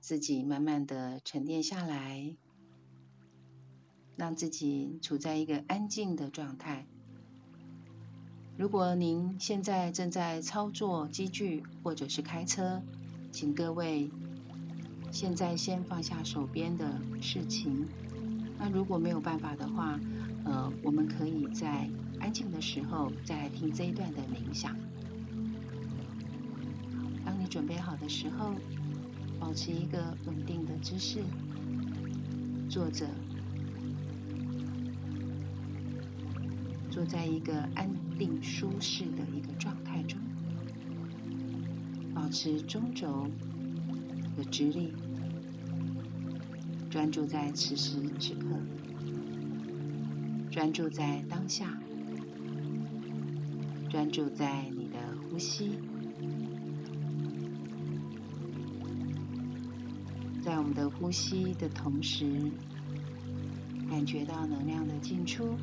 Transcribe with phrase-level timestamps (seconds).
[0.00, 2.34] 自己慢慢的沉淀下来，
[4.16, 6.86] 让自己处在一个安静的状态。
[8.56, 12.82] 如果您现在正在操作机具或者是开车，
[13.30, 14.10] 请各位
[15.12, 17.86] 现在先放下手边的事情。
[18.58, 20.00] 那如果没有办法的话，
[20.44, 21.88] 呃，我们可以在
[22.18, 24.76] 安静的时候再来听这一段的冥想。
[27.24, 28.54] 当你准备好的时候，
[29.40, 31.22] 保持一个稳定的姿势，
[32.68, 33.06] 坐着，
[36.90, 37.88] 坐在一个安
[38.18, 40.18] 定舒适的一个状态中，
[42.14, 43.26] 保持中轴
[44.36, 44.92] 的直立，
[46.90, 48.46] 专注在此时此刻，
[50.50, 51.78] 专注在当下，
[53.88, 54.98] 专注在你的
[55.30, 55.87] 呼吸。
[60.58, 62.50] 我们的呼吸的同时，
[63.88, 65.56] 感觉到能量的进出，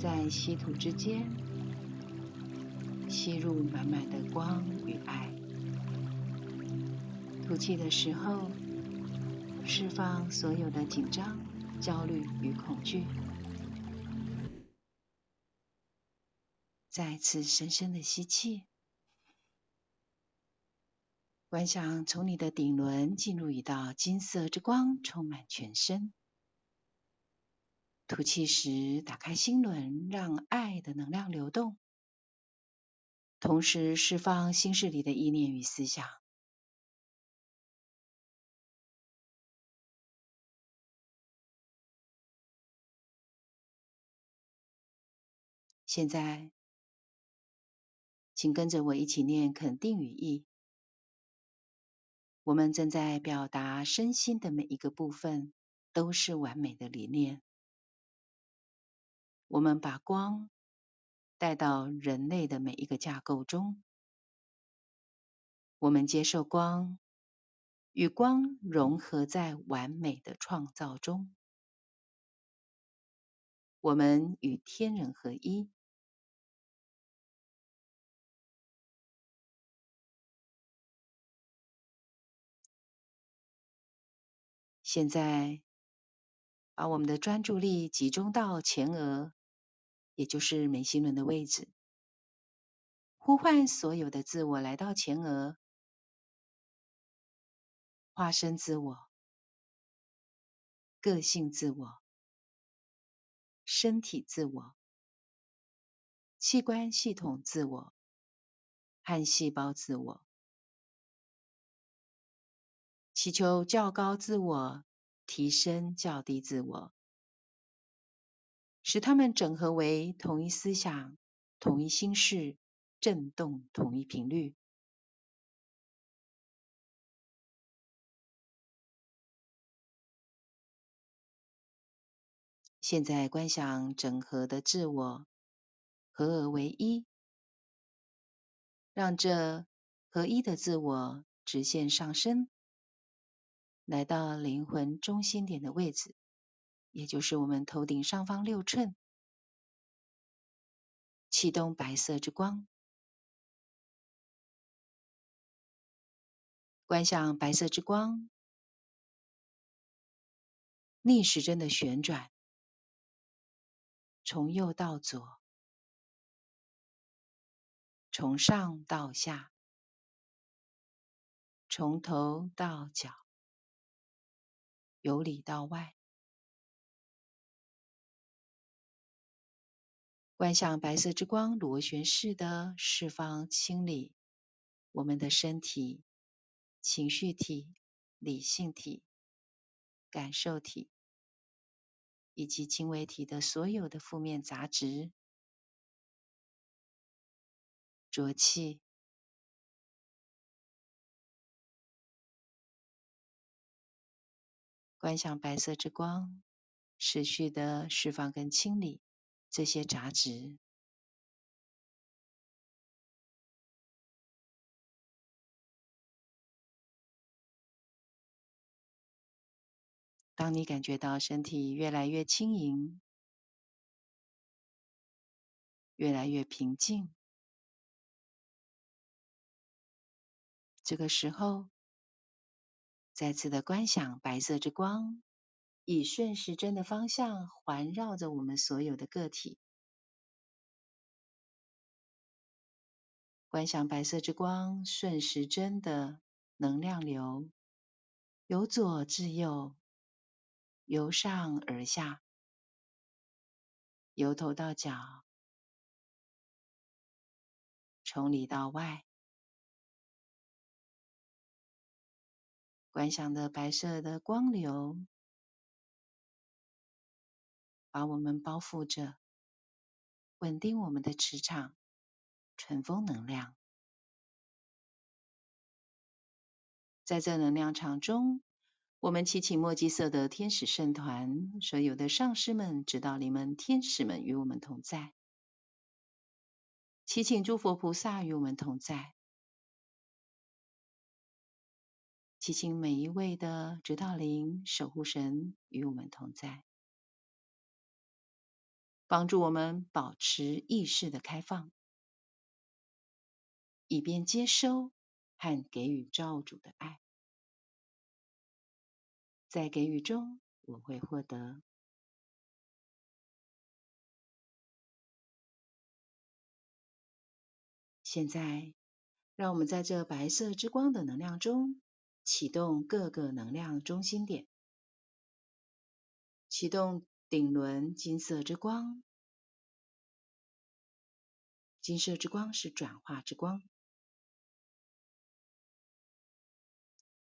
[0.00, 1.28] 在吸吐之间，
[3.10, 5.28] 吸入满满的光与爱；
[7.46, 8.50] 吐气的时候，
[9.66, 11.38] 释放所有的紧张、
[11.78, 13.04] 焦虑与恐惧。
[16.88, 18.62] 再次深深的吸气。
[21.52, 26.10] 观想从你的顶轮进入一道金色之光，充满全身。
[28.06, 31.76] 吐气时，打开心轮，让爱的能量流动，
[33.38, 36.08] 同时释放心事里的意念与思想。
[45.84, 46.50] 现在，
[48.34, 50.46] 请跟着我一起念肯定语意。
[52.44, 55.52] 我们正在表达身心的每一个部分
[55.92, 57.40] 都是完美的理念。
[59.46, 60.50] 我们把光
[61.38, 63.80] 带到人类的每一个架构中。
[65.78, 66.98] 我们接受光，
[67.92, 71.32] 与光融合在完美的创造中。
[73.80, 75.68] 我们与天人合一。
[84.94, 85.62] 现在，
[86.74, 89.32] 把我们的专注力集中到前额，
[90.14, 91.66] 也就是眉心轮的位置。
[93.16, 95.56] 呼唤所有的自我来到前额，
[98.12, 98.98] 化身自我、
[101.00, 102.02] 个性自我、
[103.64, 104.74] 身体自我、
[106.38, 107.94] 器官系统自我
[109.02, 110.22] 和细胞自我。
[113.22, 114.82] 祈求较高自我
[115.26, 116.92] 提升较低自我，
[118.82, 121.16] 使它们整合为同一思想、
[121.60, 122.56] 同一心事、
[122.98, 124.56] 振动同一频率。
[132.80, 135.24] 现在观想整合的自我
[136.10, 137.06] 合而为一，
[138.92, 139.64] 让这
[140.08, 142.48] 合一的自我直线上升。
[143.84, 146.14] 来到灵魂中心点的位置，
[146.92, 148.94] 也就是我们头顶上方六寸，
[151.28, 152.66] 启动白色之光，
[156.86, 158.30] 观想白色之光
[161.02, 162.30] 逆时针的旋转，
[164.24, 165.40] 从右到左，
[168.12, 169.50] 从上到下，
[171.68, 173.21] 从头到脚。
[175.02, 175.96] 由里到外，
[180.36, 184.12] 观想白色之光螺旋式的释放、清理
[184.92, 186.04] 我们的身体、
[186.80, 187.74] 情绪体、
[188.20, 189.02] 理性体、
[190.08, 190.88] 感受体
[192.34, 195.10] 以及精微体的所有的负面杂质，
[198.12, 198.80] 浊气。
[205.02, 206.40] 观想白色之光，
[206.96, 209.00] 持续的释放跟清理
[209.50, 210.56] 这些杂质。
[220.36, 223.00] 当你感觉到身体越来越轻盈，
[225.96, 227.12] 越来越平静，
[230.84, 231.71] 这个时候，
[233.22, 235.22] 再次的观想白色之光，
[235.84, 239.60] 以顺时针的方向环绕着我们所有的个体。
[243.46, 246.20] 观想白色之光顺时针的
[246.56, 247.48] 能量流，
[248.48, 249.76] 由左至右，
[250.84, 252.20] 由上而下，
[254.14, 255.22] 由头到脚，
[258.02, 259.04] 从里到外。
[262.92, 264.98] 观想的白色的光流，
[267.90, 269.16] 把我们包覆着，
[270.38, 271.74] 稳定我们的磁场，
[272.58, 273.54] 顺风能量。
[277.04, 278.42] 在这能量场中，
[279.00, 285.14] 我们祈请墨基色的天使圣团，所有的上师们、指导灵们、天使们与我们同在。
[287.06, 289.14] 祈请诸佛菩萨与我们同在。
[292.42, 296.64] 祈请每一位的指导灵、守护神与我们同在，
[299.06, 301.70] 帮助我们保持意识的开放，
[303.86, 304.90] 以便接收
[305.36, 306.98] 和给予造物主的爱。
[309.46, 311.62] 在给予中，我会获得。
[318.02, 318.74] 现在，
[319.36, 321.80] 让我们在这白色之光的能量中。
[322.24, 324.46] 启动各个能量中心点，
[326.48, 329.02] 启动顶轮金色之光，
[331.80, 333.62] 金色之光是转化之光。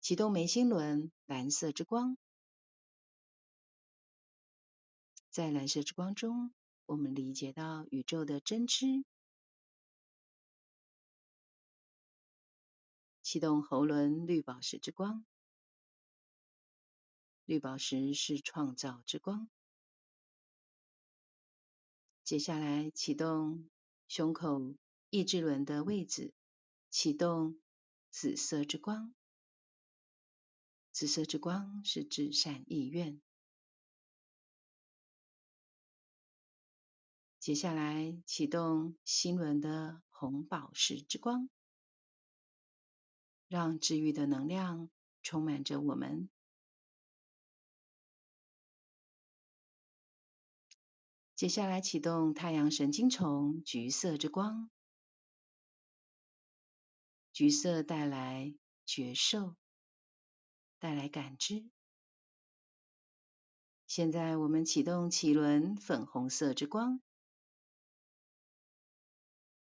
[0.02, 2.18] 启动眉心轮蓝色之光，
[5.30, 6.52] 在蓝色之光中，
[6.86, 9.06] 我们理解到宇宙的真知。
[13.30, 15.24] 启动喉轮绿宝石之光，
[17.46, 19.48] 绿宝石是创造之光。
[22.24, 23.70] 接下来启动
[24.08, 24.74] 胸口
[25.12, 26.34] 意志轮的位置，
[26.90, 27.62] 启动
[28.10, 29.14] 紫色之光。
[30.92, 33.22] 紫色之光是至善意愿。
[37.38, 41.48] 接下来启动心轮的红宝石之光。
[43.50, 44.92] 让治愈的能量
[45.24, 46.30] 充满着我们。
[51.36, 54.70] 接下来启动太阳神经丛橘色之光，
[57.34, 58.54] 橘色带来
[58.86, 59.56] 觉受，
[60.78, 61.68] 带来感知。
[63.88, 67.02] 现在我们启动脐轮粉红色之光，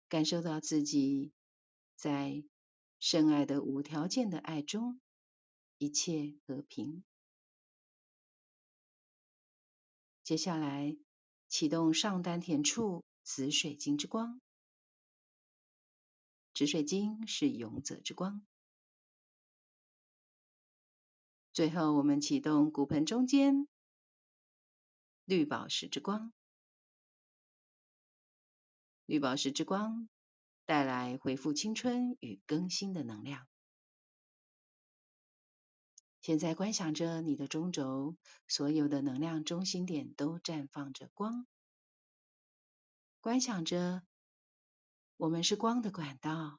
[0.08, 1.34] 感受到自己
[1.94, 2.42] 在。
[3.08, 5.00] 深爱的无条件的爱中，
[5.78, 7.04] 一切和平。
[10.24, 10.96] 接下来
[11.46, 14.40] 启动上丹田处紫水晶之光，
[16.52, 18.44] 紫水晶是勇者之光。
[21.52, 23.68] 最后，我们启动骨盆中间
[25.24, 26.32] 绿宝石之光，
[29.04, 30.08] 绿宝石之光。
[30.66, 33.46] 带来恢复青春与更新的能量。
[36.20, 38.16] 现在观想着你的中轴，
[38.48, 41.46] 所有的能量中心点都绽放着光。
[43.20, 44.02] 观想着，
[45.16, 46.58] 我们是光的管道，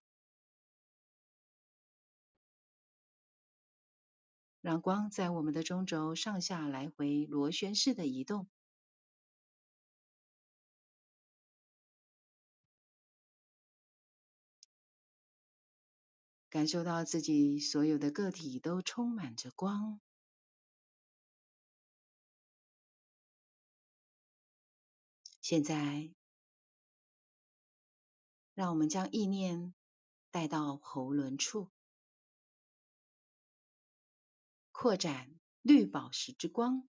[4.62, 8.48] 让光在我们的中轴上下来回螺旋式的移动。
[16.58, 20.02] 感受到自己所有的个体都充满着光。
[25.40, 26.12] 现在，
[28.56, 29.76] 让我们将意念
[30.32, 31.70] 带到喉轮处，
[34.72, 36.90] 扩展绿宝石之光，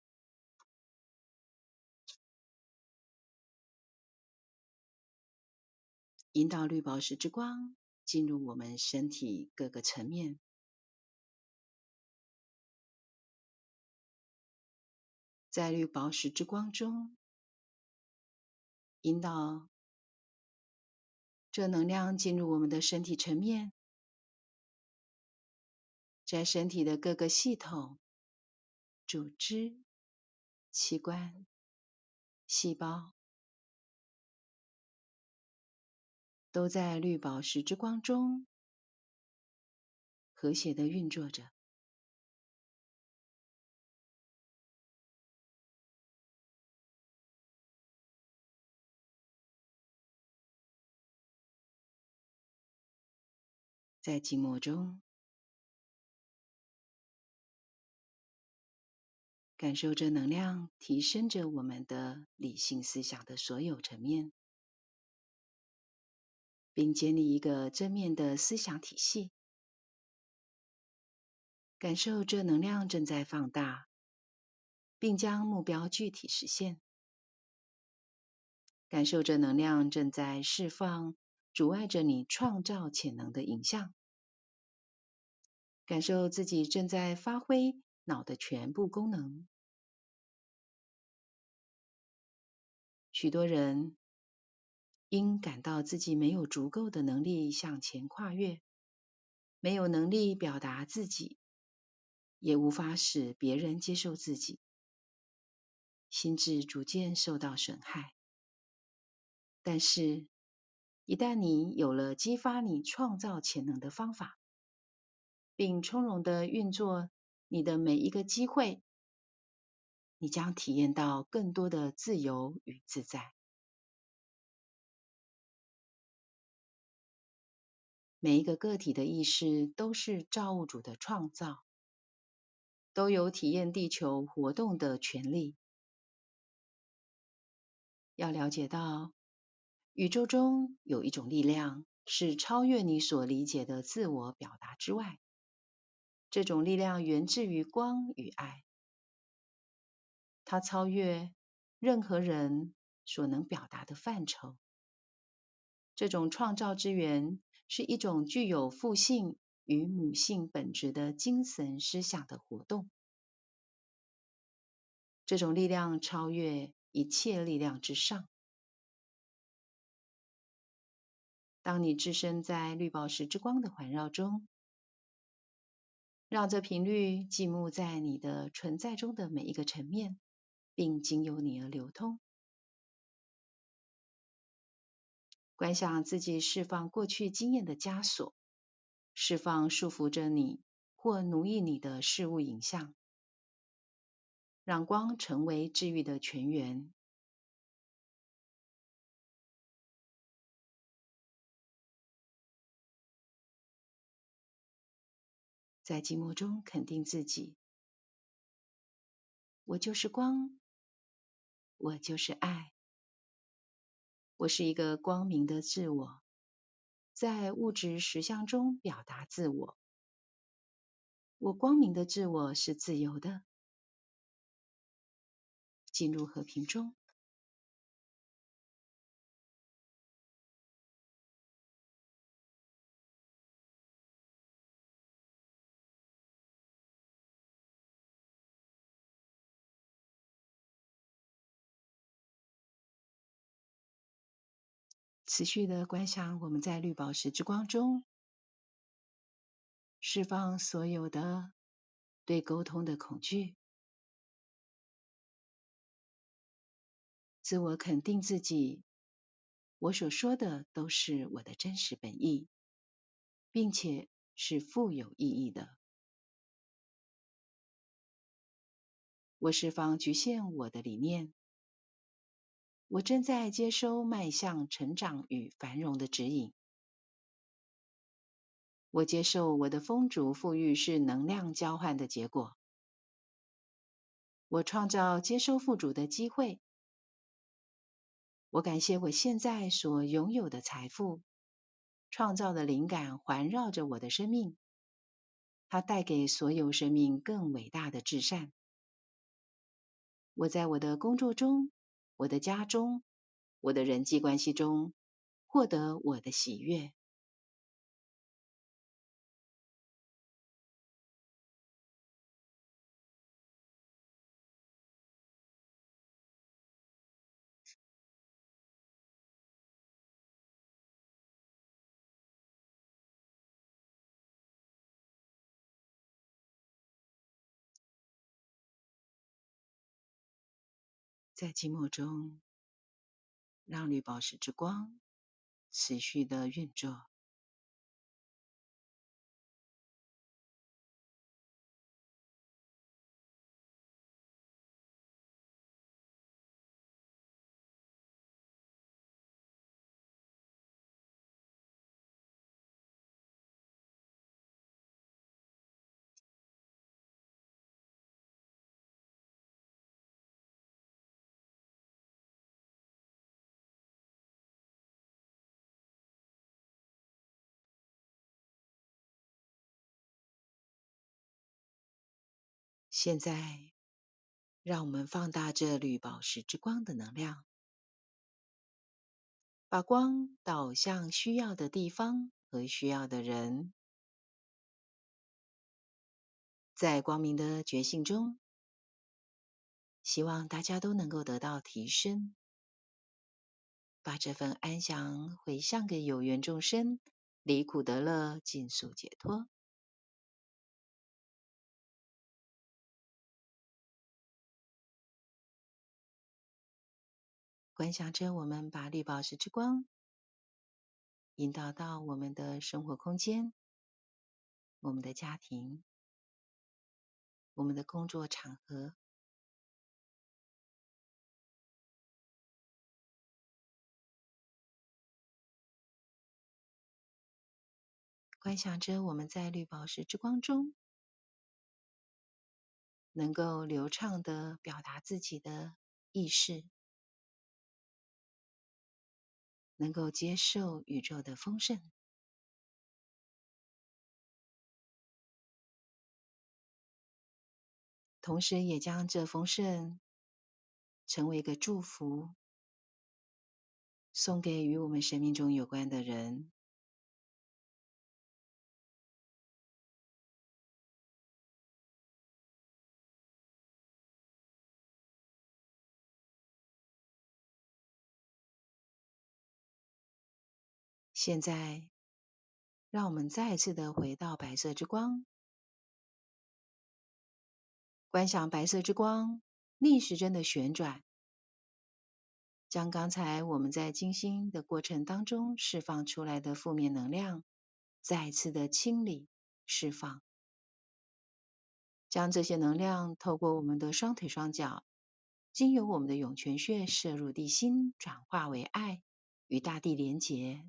[6.31, 7.75] 引导绿宝石之光。
[8.09, 10.39] 进入我们身体各个层面，
[15.51, 17.15] 在绿宝石之光中，
[19.01, 19.69] 引导
[21.51, 23.71] 这能量进入我们的身体层面，
[26.25, 27.99] 在身体的各个系统、
[29.05, 29.77] 组织、
[30.71, 31.45] 器官、
[32.47, 33.18] 细胞。
[36.51, 38.48] 都在绿宝石之光中
[40.34, 41.50] 和谐的运作着。
[54.01, 55.01] 在静默中，
[59.56, 64.32] 感受着能量提升着我们的理性思想的所有层面，
[66.79, 69.31] 并建立一个正面的思想体系。
[71.77, 73.89] 感受这能量正在放大，
[74.98, 76.79] 并将目标具体实现。
[78.88, 81.17] 感受这能量正在释放。
[81.53, 83.93] 阻碍着你创造潜能的影像，
[85.86, 89.45] 感受自己正在发挥脑的全部功能。
[93.12, 93.98] 许多人
[95.09, 98.61] 因感到自己没有足够的能力向前跨越，
[99.59, 101.39] 没有能力表达自己，
[102.37, 104.59] 也无法使别人接受自己，
[106.11, 108.13] 心智逐渐受到损害。
[109.63, 110.27] 但是，
[111.05, 114.37] 一旦你有了激发你创造潜能的方法，
[115.55, 117.09] 并从容地运作
[117.47, 118.83] 你的每一个机会，
[120.19, 123.33] 你将体验到更多的自由与自在。
[128.21, 131.63] 每一个个体的意识都是造物主的创造，
[132.93, 135.55] 都有体验地球活动的权利。
[138.15, 139.13] 要了解到，
[139.93, 145.17] 宇宙中有一种力量，是超越你所理解的自我表达之外。
[146.29, 148.65] 这种力量源自于光与爱，
[150.43, 151.33] 它超越
[151.79, 154.57] 任何人所能表达的范畴。
[155.95, 162.89] 这种创造之源是一种具有父性与母性本质的精神思想的活动。
[165.27, 168.27] 这种力量超越一切力量之上。
[171.61, 174.47] 当你置身在绿宝石之光的环绕中，
[176.27, 180.19] 让这频率静默在你的存在中的每一个层面，
[180.73, 182.19] 并经由你而流通。
[185.59, 188.33] 观想自己释放过去经验的枷锁，
[189.13, 190.61] 释放束缚着你
[190.95, 192.95] 或奴役你的事物影像，
[194.63, 196.93] 让光成为治愈的泉源。
[205.83, 207.57] 在寂寞中肯定自己，
[209.65, 210.57] 我就是光，
[211.75, 212.71] 我就是爱，
[214.39, 216.22] 我是一个光明的自我，
[217.13, 219.77] 在物质实相中表达自我。
[221.39, 223.41] 我光明的自我是自由的，
[225.91, 226.96] 进入和平中。
[245.31, 248.03] 持续的观想，我们在绿宝石之光中
[250.00, 251.53] 释放所有的
[252.25, 253.55] 对沟通的恐惧，
[257.43, 258.81] 自我肯定自己。
[259.77, 262.48] 我所说的都是我的真实本意，
[263.51, 265.77] 并且是富有意义的。
[269.38, 271.31] 我释放局限我的理念。
[272.89, 276.51] 我正在接收迈向成长与繁荣的指引。
[278.89, 282.58] 我接受我的丰足富裕是能量交换的结果。
[284.48, 286.60] 我创造接收富足的机会。
[288.50, 291.22] 我感谢我现在所拥有的财富。
[292.10, 294.58] 创造的灵感环绕着我的生命，
[295.69, 298.51] 它带给所有生命更伟大的至善。
[300.34, 301.72] 我在我的工作中。
[302.19, 303.01] 我的家中，
[303.61, 304.91] 我的人际关系中，
[305.47, 306.91] 获得我的喜悦。
[331.39, 332.41] 在寂寞中，
[333.63, 335.00] 让绿宝石之光
[335.72, 337.10] 持续的运作。
[373.01, 373.72] 现在，
[374.62, 377.46] 让我们放大这绿宝石之光的能量，
[379.70, 383.72] 把光导向需要的地方和需要的人。
[386.75, 388.38] 在光明的觉醒中，
[390.03, 392.36] 希望大家都能够得到提升，
[394.03, 397.00] 把这份安详回向给有缘众生，
[397.44, 399.48] 离苦得乐，尽速解脱。
[407.79, 409.86] 观想着我们把绿宝石之光
[411.36, 413.53] 引导到我们的生活空间、
[414.81, 415.81] 我们的家庭、
[417.53, 418.93] 我们的工作场合。
[428.41, 430.75] 观想着我们在绿宝石之光中，
[433.13, 435.77] 能够流畅地表达自己的
[436.12, 436.65] 意识。
[439.79, 441.81] 能够接受宇宙的丰盛，
[448.21, 450.01] 同时也将这丰盛
[451.07, 452.36] 成为一个祝福，
[454.12, 456.51] 送给与我们生命中有关的人。
[471.22, 471.86] 现在，
[472.90, 475.25] 让我们再次的回到白色之光，
[478.10, 479.42] 观想白色之光
[479.77, 481.03] 逆时针的旋转，
[482.70, 487.44] 将刚才我们在静心的过程当中释放出来的负面能量，
[488.01, 489.27] 再次的清理
[489.66, 490.22] 释放，
[492.08, 494.86] 将这些能量透过我们的双腿双脚，
[495.51, 499.01] 经由我们的涌泉穴射入地心，转化为爱，
[499.48, 500.64] 与大地连结。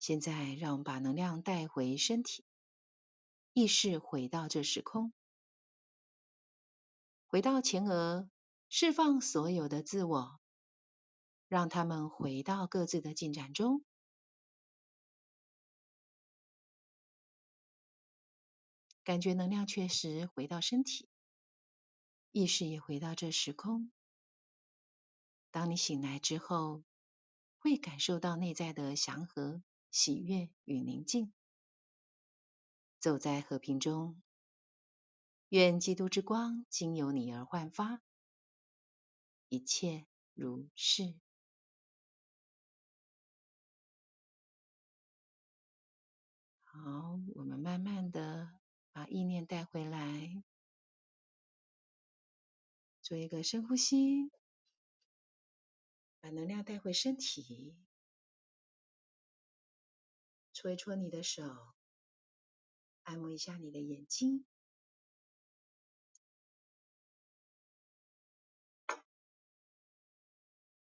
[0.00, 2.42] 现在，让我们把能量带回身体，
[3.52, 5.12] 意识回到这时空，
[7.26, 8.30] 回到前额，
[8.70, 10.40] 释放所有的自我，
[11.48, 13.84] 让他们回到各自的进展中。
[19.04, 21.10] 感觉能量确实回到身体，
[22.32, 23.92] 意识也回到这时空。
[25.50, 26.82] 当你醒来之后，
[27.58, 29.62] 会感受到内在的祥和。
[29.90, 31.32] 喜悦与宁静，
[32.98, 34.20] 走在和平中。
[35.48, 38.00] 愿基督之光经由你而焕发，
[39.48, 41.14] 一切如是。
[46.62, 48.54] 好，我们慢慢的
[48.92, 50.44] 把意念带回来，
[53.02, 54.30] 做一个深呼吸，
[56.20, 57.76] 把能量带回身体。
[60.60, 61.42] 搓一搓你的手，
[63.04, 64.44] 按摩一下你的眼睛，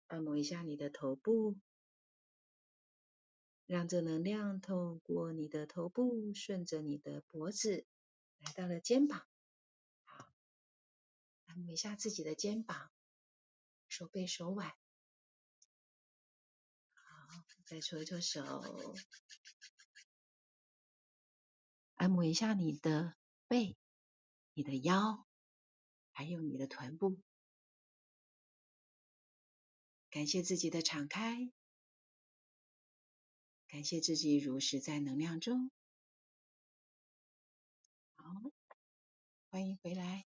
[0.06, 1.56] 按摩一下你的头部，
[3.66, 7.84] 让这能量透过你的头部，顺着你的脖子，
[8.38, 9.26] 来到了肩膀。
[10.04, 10.32] 好，
[11.46, 12.92] 按摩一下自己的肩膀、
[13.88, 14.68] 手背、手腕。
[16.92, 18.44] 好，再搓一搓手。
[22.04, 23.14] 按摩一下你的
[23.48, 23.78] 背、
[24.52, 25.24] 你的腰，
[26.12, 27.18] 还有你的臀部。
[30.10, 31.50] 感谢自己的敞开，
[33.68, 35.70] 感谢自己如实在能量中。
[38.16, 38.52] 好，
[39.48, 40.26] 欢迎回来。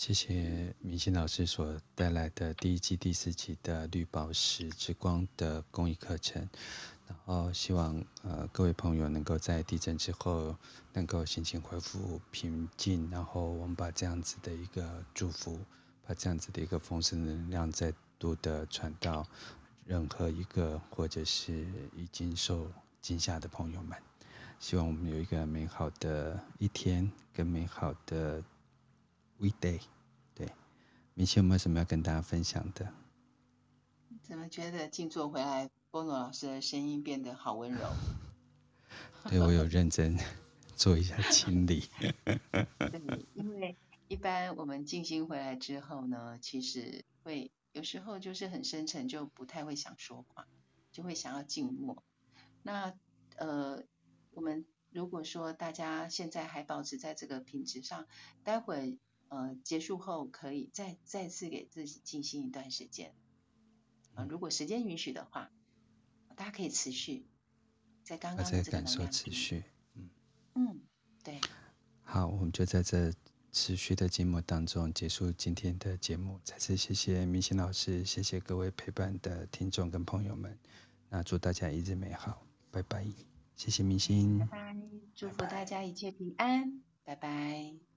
[0.00, 6.48] 谢谢明心老师所带来的第一季第四集的绿宝石之光的公益课程，
[7.06, 10.56] 然后希望呃各位朋友能够在地震之后
[10.94, 15.60] 能够心情恢复平静，然后我们把这样子的一个祝福，
[16.06, 19.26] 把这样子的一个丰盛能量再度的传到
[19.84, 23.98] 任何一个或者是已经受惊吓的朋友们，
[24.58, 28.42] 希望我们有一个美好的一天跟美好的。
[29.40, 29.80] weekday，
[30.34, 30.48] 对，
[31.14, 32.92] 明星有没有什么要跟大家分享的？
[34.22, 37.80] 怎么觉得静坐回来，波诺老师的声音变得好温柔？
[39.28, 40.16] 对，我有认真
[40.76, 41.88] 做一下清理。
[42.78, 43.76] 对，因为
[44.08, 50.46] 一般我们静心回来之后呢，其实会有时候就是很深沉，就不太会想说话，
[50.92, 52.02] 就会想要静默。
[52.62, 52.94] 那
[53.36, 53.82] 呃，
[54.32, 58.06] 我们如果说大家现在还保持在这个品质上，
[58.42, 58.98] 待会
[59.30, 63.14] 呃结束后可以再再次给自己静心一段时间。
[64.14, 65.50] 啊、呃，如果时间允许的话，
[66.36, 67.26] 大家可以持续
[68.04, 69.64] 在刚刚的这个感受持续。
[69.94, 70.10] 嗯
[70.54, 70.80] 嗯，
[71.24, 71.40] 对。
[72.02, 73.12] 好，我们就在这
[73.52, 76.40] 持续的静默当中结束今天的节目。
[76.44, 80.58] 再次谢谢明星老师，谢谢各位陪伴的听众跟朋友们。
[81.08, 83.06] 那祝大家一日美好，拜拜。
[83.56, 84.76] 谢谢明星，拜拜，
[85.14, 87.28] 祝福大家一切平安，拜拜。
[87.28, 87.89] 拜拜。